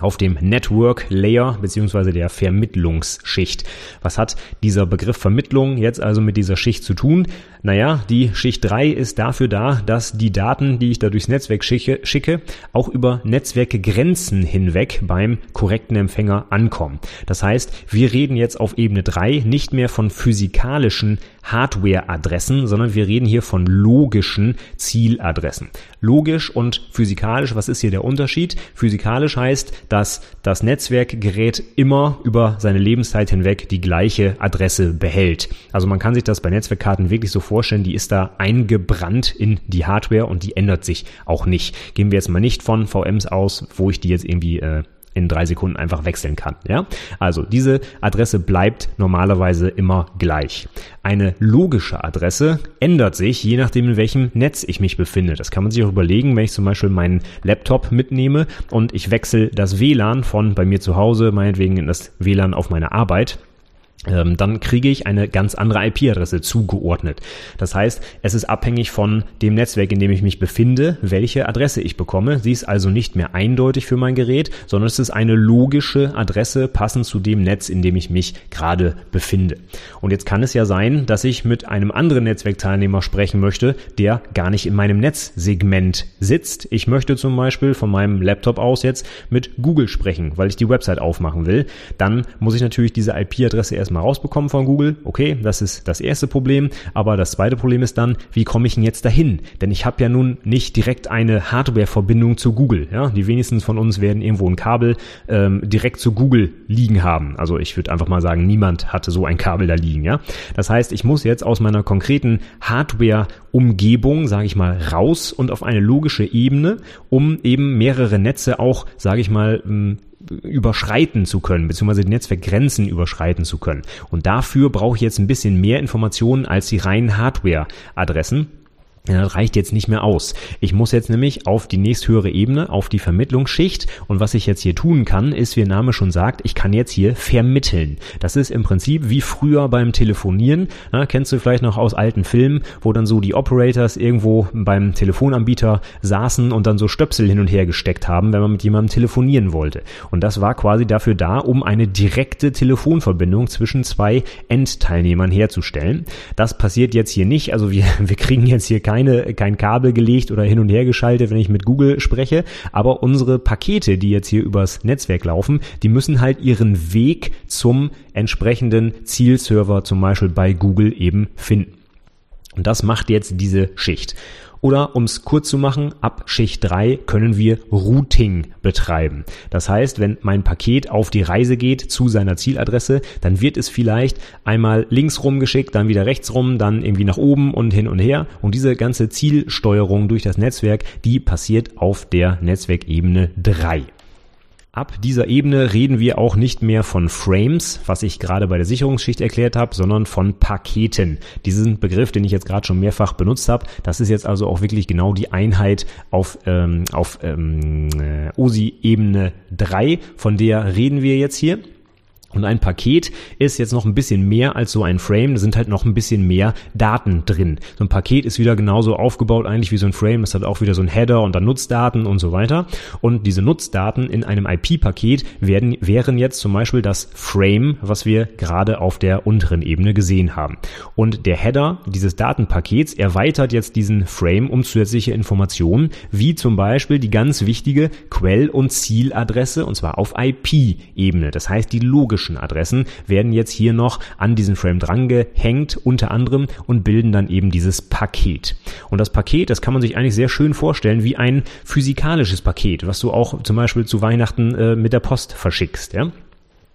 [0.00, 3.64] auf dem Network Layer beziehungsweise der Vermittlungsschicht.
[4.02, 7.26] Was hat dieser Begriff Vermittlung jetzt also mit dieser Schicht zu tun?
[7.62, 11.64] Naja, die Schicht 3 ist dafür da, dass die Daten, die ich da durchs Netzwerk
[11.64, 16.98] schicke, schicke auch über Netzwerkgrenzen hinweg beim korrekten Empfänger ankommen.
[17.26, 23.06] Das heißt, wir reden jetzt auf Ebene 3 nicht mehr von physikalischen Hardware-Adressen, sondern wir
[23.06, 25.68] reden hier von logischen Zieladressen.
[26.00, 28.56] Logisch und physikalisch, was ist hier der Unterschied?
[28.74, 35.48] Physikalisch heißt, dass das Netzwerkgerät immer über seine Lebenszeit hinweg die gleiche Adresse behält.
[35.72, 39.60] Also man kann sich das bei Netzwerkkarten wirklich so vorstellen, die ist da eingebrannt in
[39.66, 41.94] die Hardware und die ändert sich auch nicht.
[41.94, 44.82] Gehen wir jetzt mal nicht von VMs aus, wo ich die jetzt irgendwie äh,
[45.14, 46.56] in drei Sekunden einfach wechseln kann.
[46.68, 46.86] Ja,
[47.18, 50.68] also diese Adresse bleibt normalerweise immer gleich.
[51.02, 55.34] Eine logische Adresse ändert sich, je nachdem in welchem Netz ich mich befinde.
[55.34, 59.10] Das kann man sich auch überlegen, wenn ich zum Beispiel meinen Laptop mitnehme und ich
[59.10, 63.38] wechsle das WLAN von bei mir zu Hause, meinetwegen in das WLAN auf meine Arbeit
[64.04, 67.20] dann kriege ich eine ganz andere IP-Adresse zugeordnet.
[67.58, 71.80] Das heißt, es ist abhängig von dem Netzwerk, in dem ich mich befinde, welche Adresse
[71.80, 72.38] ich bekomme.
[72.38, 76.68] Sie ist also nicht mehr eindeutig für mein Gerät, sondern es ist eine logische Adresse
[76.68, 79.56] passend zu dem Netz, in dem ich mich gerade befinde.
[80.00, 84.20] Und jetzt kann es ja sein, dass ich mit einem anderen Netzwerkteilnehmer sprechen möchte, der
[84.34, 86.68] gar nicht in meinem Netzsegment sitzt.
[86.70, 90.68] Ich möchte zum Beispiel von meinem Laptop aus jetzt mit Google sprechen, weil ich die
[90.68, 91.66] Website aufmachen will.
[91.96, 94.96] Dann muss ich natürlich diese IP-Adresse erstmal mal rausbekommen von Google.
[95.04, 96.70] Okay, das ist das erste Problem.
[96.92, 99.40] Aber das zweite Problem ist dann, wie komme ich denn jetzt dahin?
[99.60, 102.88] Denn ich habe ja nun nicht direkt eine Hardware-Verbindung zu Google.
[102.92, 104.96] Ja, die wenigsten von uns werden irgendwo ein Kabel
[105.28, 107.36] ähm, direkt zu Google liegen haben.
[107.36, 110.04] Also ich würde einfach mal sagen, niemand hatte so ein Kabel da liegen.
[110.04, 110.20] Ja,
[110.54, 115.62] das heißt, ich muss jetzt aus meiner konkreten Hardware-Umgebung, sage ich mal, raus und auf
[115.62, 116.78] eine logische Ebene,
[117.08, 119.62] um eben mehrere Netze auch, sage ich mal,
[120.42, 123.82] überschreiten zu können, beziehungsweise die Netzwerkgrenzen überschreiten zu können.
[124.10, 128.63] Und dafür brauche ich jetzt ein bisschen mehr Informationen als die reinen Hardware-Adressen.
[129.06, 130.32] Ja, das reicht jetzt nicht mehr aus.
[130.60, 133.86] Ich muss jetzt nämlich auf die nächsthöhere Ebene, auf die Vermittlungsschicht.
[134.06, 136.72] Und was ich jetzt hier tun kann, ist, wie der Name schon sagt, ich kann
[136.72, 137.98] jetzt hier vermitteln.
[138.20, 140.68] Das ist im Prinzip wie früher beim Telefonieren.
[140.90, 144.94] Na, kennst du vielleicht noch aus alten Filmen, wo dann so die Operators irgendwo beim
[144.94, 148.90] Telefonanbieter saßen und dann so Stöpsel hin und her gesteckt haben, wenn man mit jemandem
[148.90, 149.82] telefonieren wollte.
[150.12, 156.06] Und das war quasi dafür da, um eine direkte Telefonverbindung zwischen zwei Endteilnehmern herzustellen.
[156.36, 157.52] Das passiert jetzt hier nicht.
[157.52, 158.93] Also wir, wir kriegen jetzt hier keine,
[159.36, 162.44] kein Kabel gelegt oder hin und her geschaltet, wenn ich mit Google spreche.
[162.72, 167.90] Aber unsere Pakete, die jetzt hier übers Netzwerk laufen, die müssen halt ihren Weg zum
[168.12, 171.74] entsprechenden Zielserver, zum Beispiel bei Google eben finden.
[172.56, 174.14] Und das macht jetzt diese Schicht.
[174.64, 179.26] Oder um es kurz zu machen, ab Schicht 3 können wir Routing betreiben.
[179.50, 183.68] Das heißt, wenn mein Paket auf die Reise geht zu seiner Zieladresse, dann wird es
[183.68, 187.86] vielleicht einmal links rum geschickt, dann wieder rechts rum, dann irgendwie nach oben und hin
[187.86, 188.26] und her.
[188.40, 193.82] Und diese ganze Zielsteuerung durch das Netzwerk, die passiert auf der Netzwerkebene 3.
[194.74, 198.66] Ab dieser Ebene reden wir auch nicht mehr von Frames, was ich gerade bei der
[198.66, 201.18] Sicherungsschicht erklärt habe, sondern von Paketen.
[201.44, 204.62] Diesen Begriff, den ich jetzt gerade schon mehrfach benutzt habe, das ist jetzt also auch
[204.62, 211.18] wirklich genau die Einheit auf, ähm, auf ähm, äh, OSI-Ebene 3, von der reden wir
[211.18, 211.60] jetzt hier.
[212.34, 215.34] Und ein Paket ist jetzt noch ein bisschen mehr als so ein Frame.
[215.34, 217.58] Da sind halt noch ein bisschen mehr Daten drin.
[217.78, 220.22] So ein Paket ist wieder genauso aufgebaut eigentlich wie so ein Frame.
[220.22, 222.66] Das hat auch wieder so ein Header und dann Nutzdaten und so weiter.
[223.00, 228.26] Und diese Nutzdaten in einem IP-Paket werden, wären jetzt zum Beispiel das Frame, was wir
[228.36, 230.58] gerade auf der unteren Ebene gesehen haben.
[230.96, 236.98] Und der Header dieses Datenpakets erweitert jetzt diesen Frame um zusätzliche Informationen, wie zum Beispiel
[236.98, 241.30] die ganz wichtige Quell- und Zieladresse, und zwar auf IP-Ebene.
[241.30, 246.10] Das heißt, die logische logischen Adressen werden jetzt hier noch an diesen Frame drangehängt, unter
[246.10, 248.56] anderem, und bilden dann eben dieses Paket.
[248.90, 252.86] Und das Paket, das kann man sich eigentlich sehr schön vorstellen wie ein physikalisches Paket,
[252.86, 255.92] was du auch zum Beispiel zu Weihnachten äh, mit der Post verschickst.
[255.92, 256.10] Ja?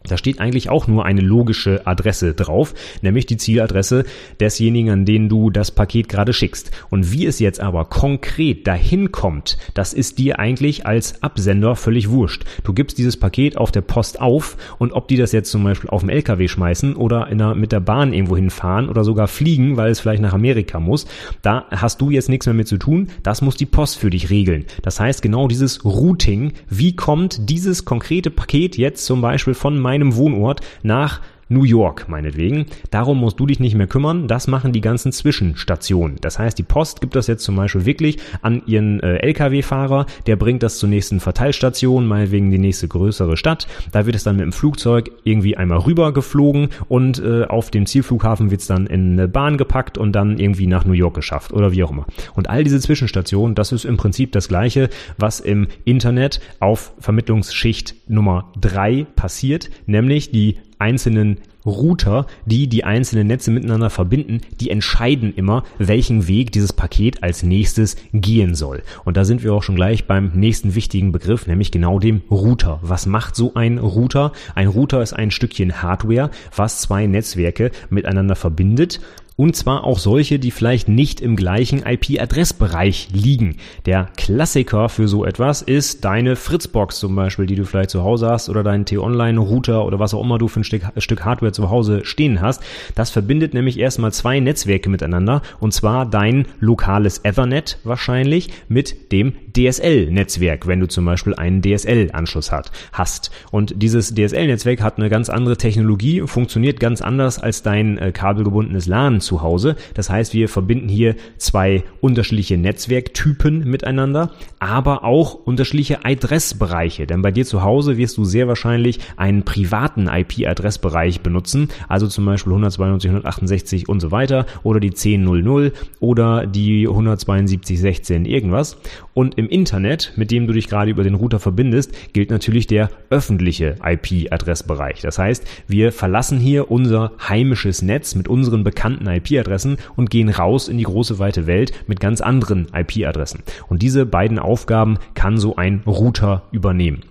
[0.04, 4.06] Da steht eigentlich auch nur eine logische Adresse drauf, nämlich die Zieladresse
[4.40, 6.72] desjenigen, an den du das Paket gerade schickst.
[6.90, 12.10] Und wie es jetzt aber konkret dahin kommt, das ist dir eigentlich als Absender völlig
[12.10, 12.46] wurscht.
[12.64, 15.90] Du gibst dieses Paket auf der Post auf und ob die das jetzt zum Beispiel
[15.90, 19.92] auf dem LKW schmeißen oder der, mit der Bahn irgendwo hinfahren oder sogar fliegen, weil
[19.92, 21.08] es vielleicht nach Amerika muss,
[21.42, 23.10] da hast du jetzt nichts mehr mit zu tun.
[23.22, 24.64] Das muss die Post für dich regeln.
[24.82, 30.16] Das heißt genau dieses Routing, wie kommt dieses konkrete Paket jetzt zum Beispiel von meinem
[30.16, 32.68] Wohnort nach New York meinetwegen.
[32.92, 34.28] Darum musst du dich nicht mehr kümmern.
[34.28, 36.18] Das machen die ganzen Zwischenstationen.
[36.22, 40.06] Das heißt, die Post gibt das jetzt zum Beispiel wirklich an ihren äh, Lkw-Fahrer.
[40.28, 43.68] Der bringt das zur nächsten Verteilstation, meinetwegen die nächste größere Stadt.
[43.92, 47.86] Da wird es dann mit dem Flugzeug irgendwie einmal rüber geflogen und äh, auf dem
[47.86, 51.52] Zielflughafen wird es dann in eine Bahn gepackt und dann irgendwie nach New York geschafft
[51.52, 52.06] oder wie auch immer.
[52.36, 57.96] Und all diese Zwischenstationen, das ist im Prinzip das gleiche, was im Internet auf Vermittlungsschicht
[58.08, 65.34] Nummer drei passiert, nämlich die einzelnen Router, die die einzelnen Netze miteinander verbinden, die entscheiden
[65.36, 68.82] immer, welchen Weg dieses Paket als nächstes gehen soll.
[69.04, 72.80] Und da sind wir auch schon gleich beim nächsten wichtigen Begriff, nämlich genau dem Router.
[72.82, 74.32] Was macht so ein Router?
[74.56, 79.02] Ein Router ist ein Stückchen Hardware, was zwei Netzwerke miteinander verbindet
[79.40, 83.56] und zwar auch solche, die vielleicht nicht im gleichen IP-Adressbereich liegen.
[83.86, 88.28] Der Klassiker für so etwas ist deine Fritzbox zum Beispiel, die du vielleicht zu Hause
[88.28, 91.70] hast oder dein T-Online-Router oder was auch immer du für ein Stück, Stück Hardware zu
[91.70, 92.62] Hause stehen hast.
[92.96, 99.36] Das verbindet nämlich erstmal zwei Netzwerke miteinander und zwar dein lokales Ethernet wahrscheinlich mit dem
[99.56, 103.32] DSL-Netzwerk, wenn du zum Beispiel einen DSL-Anschluss hat, hast.
[103.52, 108.86] Und dieses DSL-Netzwerk hat eine ganz andere Technologie, funktioniert ganz anders als dein äh, kabelgebundenes
[108.86, 109.76] LAN zu Hause.
[109.94, 117.06] Das heißt, wir verbinden hier zwei unterschiedliche Netzwerktypen miteinander, aber auch unterschiedliche Adressbereiche.
[117.06, 122.26] Denn bei dir zu Hause wirst du sehr wahrscheinlich einen privaten IP-Adressbereich benutzen, also zum
[122.26, 128.78] Beispiel 192, 168 und so weiter oder die 10.00 oder die 172.16 irgendwas.
[129.14, 132.90] Und im Internet, mit dem du dich gerade über den Router verbindest, gilt natürlich der
[133.12, 135.02] öffentliche IP-Adressbereich.
[135.02, 140.68] Das heißt, wir verlassen hier unser heimisches Netz mit unseren bekannten IP-Adressen und gehen raus
[140.68, 143.44] in die große weite Welt mit ganz anderen IP-Adressen.
[143.68, 147.04] Und diese beiden Aufgaben kann so ein Router übernehmen.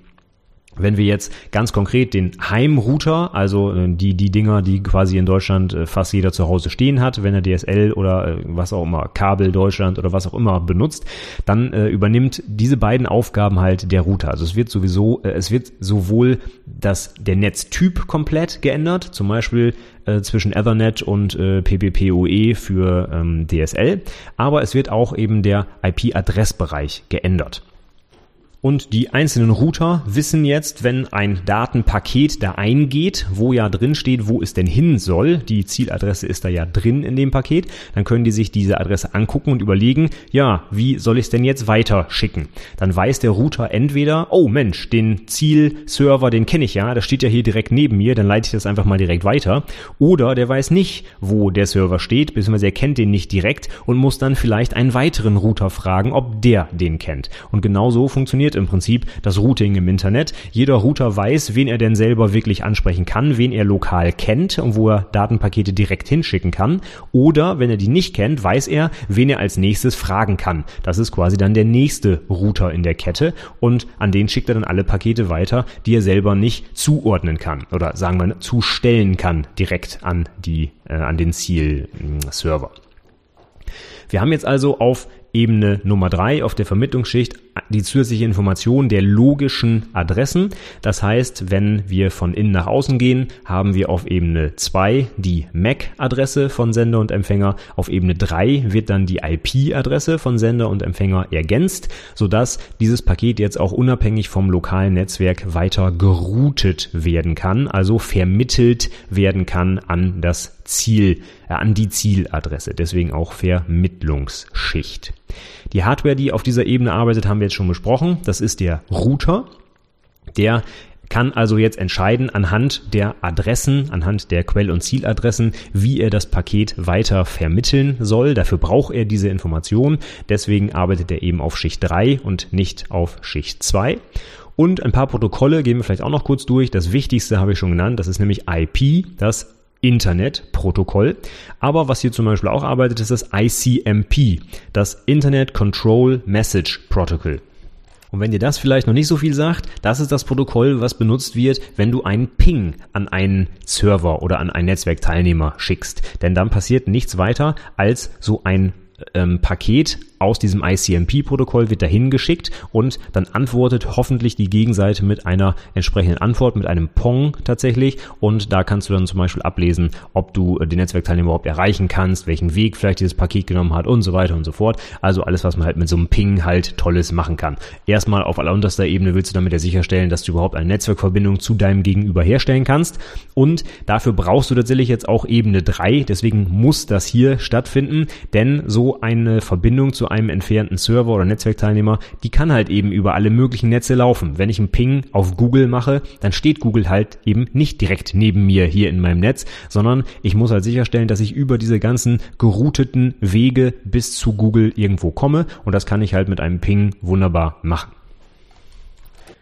[0.78, 5.26] Wenn wir jetzt ganz konkret den Heimrouter, also äh, die, die Dinger, die quasi in
[5.26, 8.84] Deutschland äh, fast jeder zu Hause stehen hat, wenn er DSL oder äh, was auch
[8.84, 11.04] immer, Kabel Deutschland oder was auch immer benutzt,
[11.44, 14.30] dann äh, übernimmt diese beiden Aufgaben halt der Router.
[14.30, 19.74] Also es wird sowieso, äh, es wird sowohl das, der Netztyp komplett geändert, zum Beispiel
[20.08, 24.00] äh, zwischen Ethernet und äh, PPPoE für ähm, DSL,
[24.36, 27.62] aber es wird auch eben der IP-Adressbereich geändert.
[28.60, 34.26] Und die einzelnen Router wissen jetzt, wenn ein Datenpaket da eingeht, wo ja drin steht,
[34.26, 38.02] wo es denn hin soll, die Zieladresse ist da ja drin in dem Paket, dann
[38.02, 41.68] können die sich diese Adresse angucken und überlegen, ja, wie soll ich es denn jetzt
[41.68, 42.48] weiter schicken?
[42.76, 47.22] Dann weiß der Router entweder, oh Mensch, den Zielserver, den kenne ich ja, das steht
[47.22, 49.62] ja hier direkt neben mir, dann leite ich das einfach mal direkt weiter.
[50.00, 53.98] Oder der weiß nicht, wo der Server steht, beziehungsweise er kennt den nicht direkt und
[53.98, 57.30] muss dann vielleicht einen weiteren Router fragen, ob der den kennt.
[57.52, 60.32] Und genau so funktioniert funktioniert im Prinzip das Routing im Internet.
[60.52, 64.74] Jeder Router weiß, wen er denn selber wirklich ansprechen kann, wen er lokal kennt und
[64.74, 66.80] wo er Datenpakete direkt hinschicken kann.
[67.12, 70.64] Oder wenn er die nicht kennt, weiß er, wen er als nächstes fragen kann.
[70.82, 74.54] Das ist quasi dann der nächste Router in der Kette und an den schickt er
[74.54, 79.46] dann alle Pakete weiter, die er selber nicht zuordnen kann oder sagen wir zustellen kann
[79.58, 82.70] direkt an die äh, an den Zielserver.
[84.10, 87.36] Wir haben jetzt also auf Ebene Nummer drei auf der Vermittlungsschicht
[87.68, 90.50] die zusätzliche Information der logischen Adressen.
[90.82, 95.46] Das heißt, wenn wir von innen nach außen gehen, haben wir auf Ebene 2 die
[95.52, 97.56] MAC-Adresse von Sender und Empfänger.
[97.76, 103.38] Auf Ebene 3 wird dann die IP-Adresse von Sender und Empfänger ergänzt, sodass dieses Paket
[103.38, 110.20] jetzt auch unabhängig vom lokalen Netzwerk weiter geroutet werden kann, also vermittelt werden kann an
[110.20, 112.74] das Ziel, äh, an die Zieladresse.
[112.74, 115.12] Deswegen auch Vermittlungsschicht.
[115.72, 118.18] Die Hardware, die auf dieser Ebene arbeitet, haben wir jetzt schon besprochen.
[118.24, 119.46] Das ist der Router.
[120.36, 120.62] Der
[121.08, 126.26] kann also jetzt entscheiden anhand der Adressen, anhand der Quell- und Zieladressen, wie er das
[126.26, 128.34] Paket weiter vermitteln soll.
[128.34, 129.98] Dafür braucht er diese Information.
[130.28, 133.98] Deswegen arbeitet er eben auf Schicht 3 und nicht auf Schicht 2.
[134.56, 136.70] Und ein paar Protokolle gehen wir vielleicht auch noch kurz durch.
[136.70, 141.16] Das wichtigste habe ich schon genannt, das ist nämlich IP, das Internetprotokoll.
[141.60, 144.40] Aber was hier zum Beispiel auch arbeitet, ist das ICMP,
[144.72, 147.40] das Internet Control Message Protocol.
[148.10, 150.94] Und wenn dir das vielleicht noch nicht so viel sagt, das ist das Protokoll, was
[150.94, 156.22] benutzt wird, wenn du einen Ping an einen Server oder an einen Netzwerkteilnehmer schickst.
[156.22, 158.72] Denn dann passiert nichts weiter als so ein
[159.14, 165.26] ähm, Paket aus diesem ICMP-Protokoll wird dahin geschickt und dann antwortet hoffentlich die Gegenseite mit
[165.26, 167.98] einer entsprechenden Antwort, mit einem Pong tatsächlich.
[168.20, 172.26] Und da kannst du dann zum Beispiel ablesen, ob du den Netzwerkteilnehmer überhaupt erreichen kannst,
[172.26, 174.80] welchen Weg vielleicht dieses Paket genommen hat und so weiter und so fort.
[175.00, 177.56] Also alles, was man halt mit so einem Ping halt Tolles machen kann.
[177.86, 181.54] Erstmal auf allerunterster Ebene willst du damit ja sicherstellen, dass du überhaupt eine Netzwerkverbindung zu
[181.54, 182.98] deinem Gegenüber herstellen kannst.
[183.34, 186.04] Und dafür brauchst du tatsächlich jetzt auch Ebene 3.
[186.08, 191.98] Deswegen muss das hier stattfinden, denn so eine Verbindung zu einem entfernten Server oder Netzwerkteilnehmer,
[192.22, 194.38] die kann halt eben über alle möglichen Netze laufen.
[194.38, 198.46] Wenn ich einen Ping auf Google mache, dann steht Google halt eben nicht direkt neben
[198.46, 202.20] mir hier in meinem Netz, sondern ich muss halt sicherstellen, dass ich über diese ganzen
[202.38, 206.94] gerouteten Wege bis zu Google irgendwo komme und das kann ich halt mit einem Ping
[207.00, 207.97] wunderbar machen.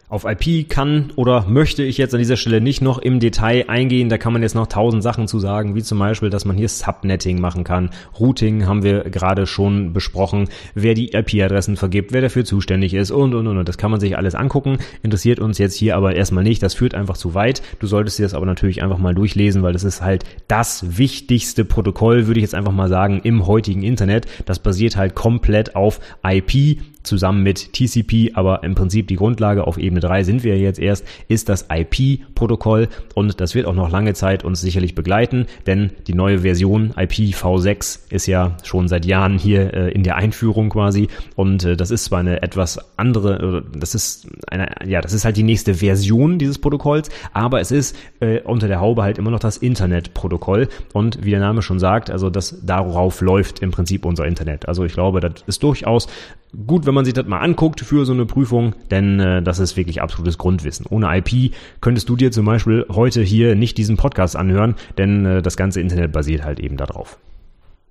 [0.08, 4.08] Auf IP kann oder möchte ich jetzt an dieser Stelle nicht noch im Detail eingehen.
[4.08, 6.68] Da kann man jetzt noch tausend Sachen zu sagen, wie zum Beispiel, dass man hier
[6.68, 7.90] Subnetting machen kann.
[8.20, 13.34] Routing haben wir gerade schon besprochen, wer die IP-Adressen vergibt, wer dafür zuständig ist und,
[13.34, 13.68] und, und.
[13.68, 14.78] Das kann man sich alles angucken.
[15.02, 16.62] Interessiert uns jetzt hier aber erstmal nicht.
[16.62, 17.60] Das führt einfach zu weit.
[17.80, 21.64] Du solltest dir das aber natürlich einfach mal durchlesen, weil das ist halt das wichtigste
[21.64, 24.26] Protokoll, würde ich jetzt einfach mal sagen, im heutigen Internet.
[24.44, 29.78] Das basiert halt komplett auf IP zusammen mit TCP, aber im Prinzip die Grundlage auf
[29.78, 34.14] Ebene 3 sind wir jetzt erst, ist das IP-Protokoll und das wird auch noch lange
[34.14, 39.74] Zeit uns sicherlich begleiten, denn die neue Version IPv6 ist ja schon seit Jahren hier
[39.74, 44.28] äh, in der Einführung quasi und äh, das ist zwar eine etwas andere, das ist
[44.48, 48.68] eine, ja, das ist halt die nächste Version dieses Protokolls, aber es ist äh, unter
[48.68, 52.64] der Haube halt immer noch das Internetprotokoll und wie der Name schon sagt, also das
[52.64, 54.68] darauf läuft im Prinzip unser Internet.
[54.68, 56.08] Also ich glaube, das ist durchaus
[56.66, 59.76] gut, wenn man sich das mal anguckt für so eine Prüfung, denn äh, das ist
[59.76, 60.86] wirklich absolutes Grundwissen.
[60.90, 65.42] Ohne IP könntest du dir zum Beispiel heute hier nicht diesen Podcast anhören, denn äh,
[65.42, 67.18] das ganze Internet basiert halt eben darauf.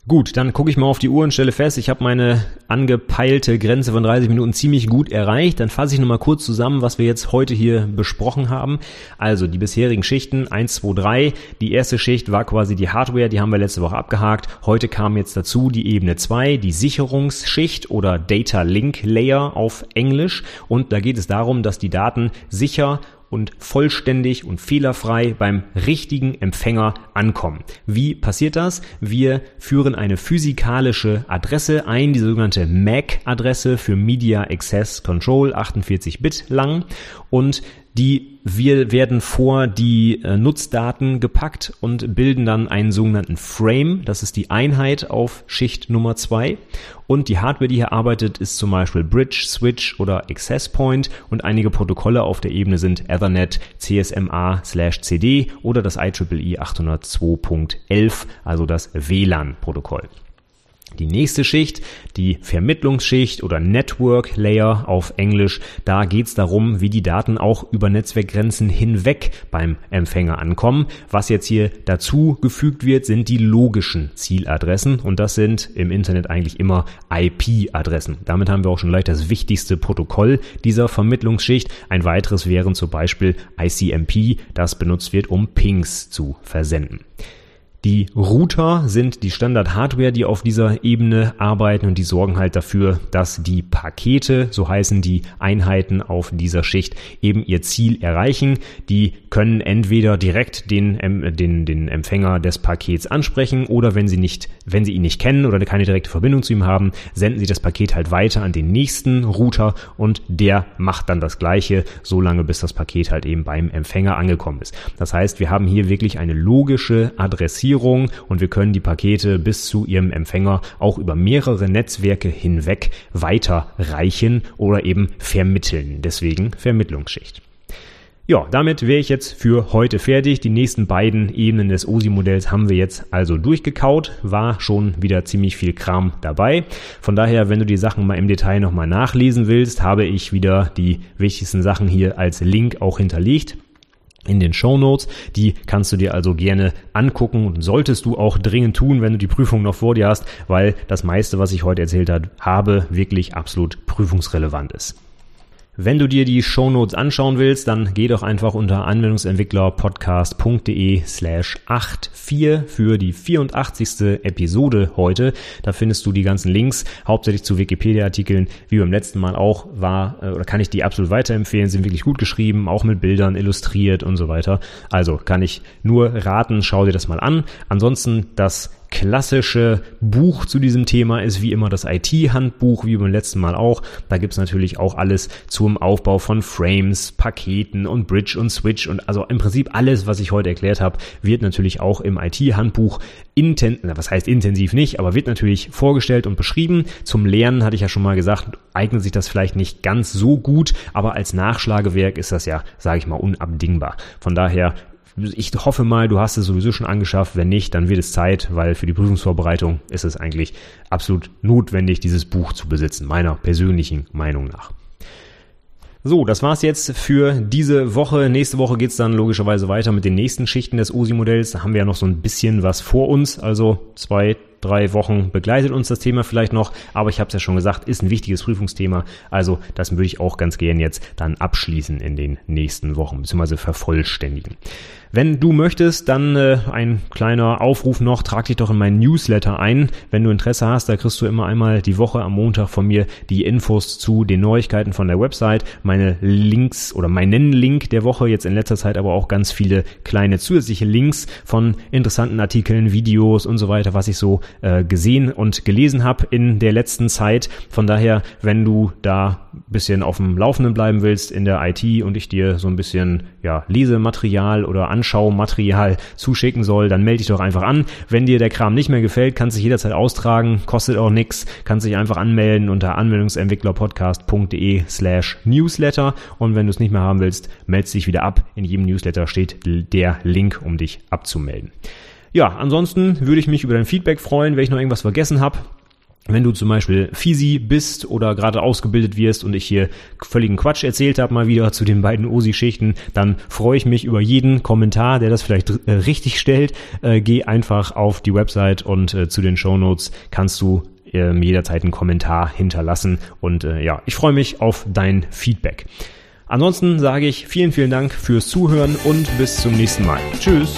[0.07, 3.57] Gut, dann gucke ich mal auf die Uhr und stelle fest, ich habe meine angepeilte
[3.57, 5.59] Grenze von 30 Minuten ziemlich gut erreicht.
[5.59, 8.77] Dann fasse ich nochmal kurz zusammen, was wir jetzt heute hier besprochen haben.
[9.17, 11.33] Also die bisherigen Schichten 1, 2, 3.
[11.59, 14.47] Die erste Schicht war quasi die Hardware, die haben wir letzte Woche abgehakt.
[14.67, 20.43] Heute kam jetzt dazu die Ebene 2, die Sicherungsschicht oder Data Link Layer auf Englisch.
[20.67, 26.35] Und da geht es darum, dass die Daten sicher und vollständig und fehlerfrei beim richtigen
[26.41, 27.63] Empfänger ankommen.
[27.85, 28.81] Wie passiert das?
[28.99, 36.45] Wir führen eine physikalische Adresse ein, die sogenannte MAC-Adresse für Media Access Control, 48 Bit
[36.49, 36.85] lang
[37.29, 37.61] und
[37.97, 44.03] die wir werden vor die äh, Nutzdaten gepackt und bilden dann einen sogenannten Frame.
[44.05, 46.60] Das ist die Einheit auf Schicht Nummer zwei.
[47.08, 51.10] Und die Hardware, die hier arbeitet, ist zum Beispiel Bridge, Switch oder Access Point.
[51.31, 58.27] Und einige Protokolle auf der Ebene sind Ethernet, CSMA slash CD oder das IEEE 802.11,
[58.43, 60.08] also das WLAN-Protokoll.
[60.99, 61.81] Die nächste Schicht,
[62.17, 67.71] die Vermittlungsschicht oder Network Layer auf Englisch, da geht es darum, wie die Daten auch
[67.71, 70.88] über Netzwerkgrenzen hinweg beim Empfänger ankommen.
[71.10, 76.29] Was jetzt hier dazu gefügt wird, sind die logischen Zieladressen und das sind im Internet
[76.29, 78.17] eigentlich immer IP-Adressen.
[78.25, 81.69] Damit haben wir auch schon gleich das wichtigste Protokoll dieser Vermittlungsschicht.
[81.89, 87.01] Ein weiteres wären zum Beispiel ICMP, das benutzt wird, um Pings zu versenden.
[87.86, 93.00] Die Router sind die Standard-Hardware, die auf dieser Ebene arbeiten und die sorgen halt dafür,
[93.12, 98.58] dass die Pakete, so heißen die Einheiten auf dieser Schicht, eben ihr Ziel erreichen.
[98.89, 100.98] Die können entweder direkt den,
[101.36, 105.45] den, den Empfänger des Pakets ansprechen oder wenn sie nicht, wenn sie ihn nicht kennen
[105.45, 108.71] oder keine direkte Verbindung zu ihm haben, senden sie das Paket halt weiter an den
[108.71, 113.69] nächsten Router und der macht dann das Gleiche, solange bis das Paket halt eben beim
[113.69, 114.74] Empfänger angekommen ist.
[114.98, 119.38] Das heißt, wir haben hier wirklich eine logische Adressierung Adressierung und wir können die Pakete
[119.39, 126.01] bis zu ihrem Empfänger auch über mehrere Netzwerke hinweg weiterreichen oder eben vermitteln.
[126.01, 127.41] Deswegen Vermittlungsschicht.
[128.27, 130.39] Ja, damit wäre ich jetzt für heute fertig.
[130.39, 134.13] Die nächsten beiden Ebenen des OSI-Modells haben wir jetzt also durchgekaut.
[134.23, 136.63] War schon wieder ziemlich viel Kram dabei.
[137.01, 140.71] Von daher, wenn du die Sachen mal im Detail nochmal nachlesen willst, habe ich wieder
[140.75, 143.57] die wichtigsten Sachen hier als Link auch hinterlegt
[144.27, 145.07] in den Show Notes.
[145.35, 149.17] Die kannst du dir also gerne angucken und solltest du auch dringend tun, wenn du
[149.17, 153.35] die Prüfung noch vor dir hast, weil das meiste, was ich heute erzählt habe, wirklich
[153.35, 154.95] absolut prüfungsrelevant ist.
[155.77, 162.61] Wenn du dir die Shownotes anschauen willst, dann geh doch einfach unter anwendungsentwicklerpodcast.de slash 84
[162.65, 164.23] für die 84.
[164.23, 165.33] Episode heute.
[165.63, 170.15] Da findest du die ganzen Links, hauptsächlich zu Wikipedia-Artikeln, wie beim letzten Mal auch war,
[170.21, 174.01] äh, oder kann ich die absolut weiterempfehlen, sind wirklich gut geschrieben, auch mit Bildern illustriert
[174.01, 174.61] und so weiter.
[174.89, 177.43] Also kann ich nur raten, schau dir das mal an.
[177.67, 183.39] Ansonsten das klassische Buch zu diesem Thema ist wie immer das IT-Handbuch, wie beim letzten
[183.39, 183.81] Mal auch.
[184.08, 189.10] Da gibt's natürlich auch alles zum Aufbau von Frames, Paketen und Bridge und Switch und
[189.10, 193.00] also im Prinzip alles, was ich heute erklärt habe, wird natürlich auch im IT-Handbuch
[193.33, 196.85] intensiv, was heißt intensiv nicht, aber wird natürlich vorgestellt und beschrieben.
[197.04, 200.37] Zum Lernen hatte ich ja schon mal gesagt, eignet sich das vielleicht nicht ganz so
[200.37, 203.98] gut, aber als Nachschlagewerk ist das ja, sage ich mal, unabdingbar.
[204.21, 204.73] Von daher
[205.17, 207.35] ich hoffe mal, du hast es sowieso schon angeschafft.
[207.35, 210.53] Wenn nicht, dann wird es Zeit, weil für die Prüfungsvorbereitung ist es eigentlich
[210.89, 214.71] absolut notwendig, dieses Buch zu besitzen, meiner persönlichen Meinung nach.
[216.03, 218.29] So, das war's jetzt für diese Woche.
[218.29, 221.51] Nächste Woche geht's dann logischerweise weiter mit den nächsten Schichten des OSI-Modells.
[221.51, 223.39] Da haben wir ja noch so ein bisschen was vor uns.
[223.39, 226.73] Also zwei, drei Wochen begleitet uns das Thema vielleicht noch.
[226.93, 229.05] Aber ich habe es ja schon gesagt, ist ein wichtiges Prüfungsthema.
[229.29, 233.57] Also das würde ich auch ganz gern jetzt dann abschließen in den nächsten Wochen, beziehungsweise
[233.57, 234.57] vervollständigen.
[235.15, 239.61] Wenn du möchtest, dann äh, ein kleiner Aufruf noch, trag dich doch in meinen Newsletter
[239.61, 239.89] ein.
[240.11, 243.05] Wenn du Interesse hast, da kriegst du immer einmal die Woche am Montag von mir
[243.29, 248.27] die Infos zu den Neuigkeiten von der Website, meine Links oder meinen Link der Woche,
[248.27, 253.45] jetzt in letzter Zeit aber auch ganz viele kleine zusätzliche Links von interessanten Artikeln, Videos
[253.45, 257.49] und so weiter, was ich so äh, gesehen und gelesen habe in der letzten Zeit.
[257.69, 262.17] Von daher, wenn du da bisschen auf dem Laufenden bleiben willst in der IT und
[262.17, 267.39] ich dir so ein bisschen ja, Lesematerial oder Anschaumaterial zuschicken soll, dann melde dich doch
[267.39, 267.85] einfach an.
[268.10, 271.45] Wenn dir der Kram nicht mehr gefällt, kannst du dich jederzeit austragen, kostet auch nichts,
[271.63, 277.19] kannst dich einfach anmelden unter anwendungsentwicklerpodcast.de slash newsletter und wenn du es nicht mehr haben
[277.19, 278.45] willst, melde dich wieder ab.
[278.56, 281.71] In jedem Newsletter steht der Link, um dich abzumelden.
[282.36, 285.58] Ja, ansonsten würde ich mich über dein Feedback freuen, wenn ich noch irgendwas vergessen habe.
[286.27, 289.88] Wenn du zum Beispiel Fisi bist oder gerade ausgebildet wirst und ich hier
[290.21, 294.19] völligen Quatsch erzählt habe, mal wieder zu den beiden OSI-Schichten, dann freue ich mich über
[294.19, 296.73] jeden Kommentar, der das vielleicht äh, richtig stellt.
[297.02, 300.83] Äh, geh einfach auf die Website und äh, zu den Show Notes kannst du
[301.13, 303.19] ähm, jederzeit einen Kommentar hinterlassen.
[303.40, 305.86] Und äh, ja, ich freue mich auf dein Feedback.
[306.48, 310.19] Ansonsten sage ich vielen, vielen Dank fürs Zuhören und bis zum nächsten Mal.
[310.38, 310.75] Tschüss.